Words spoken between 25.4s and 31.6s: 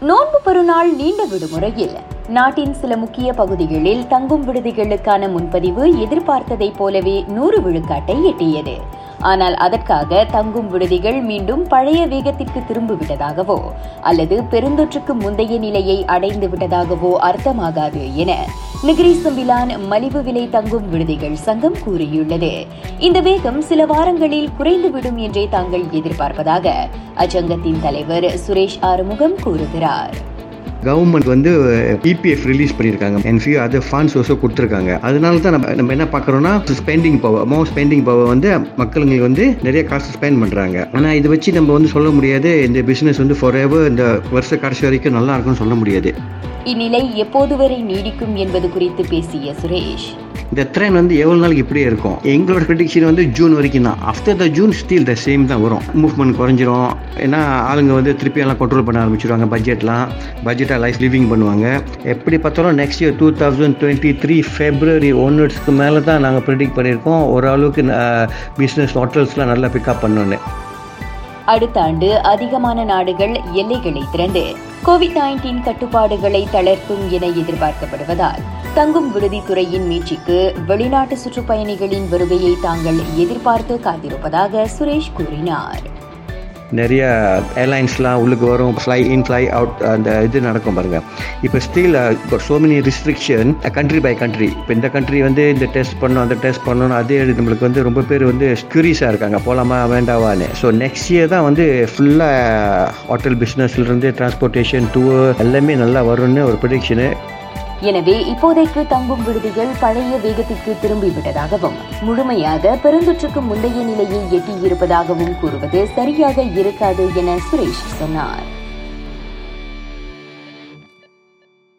தாங்கள் எதிர்பார்ப்பதாக அச்சங்கத்தின் தலைவர் சுரேஷ் ஆறுமுகம் கூறுகிறார். கவர்மெண்ட் வந்து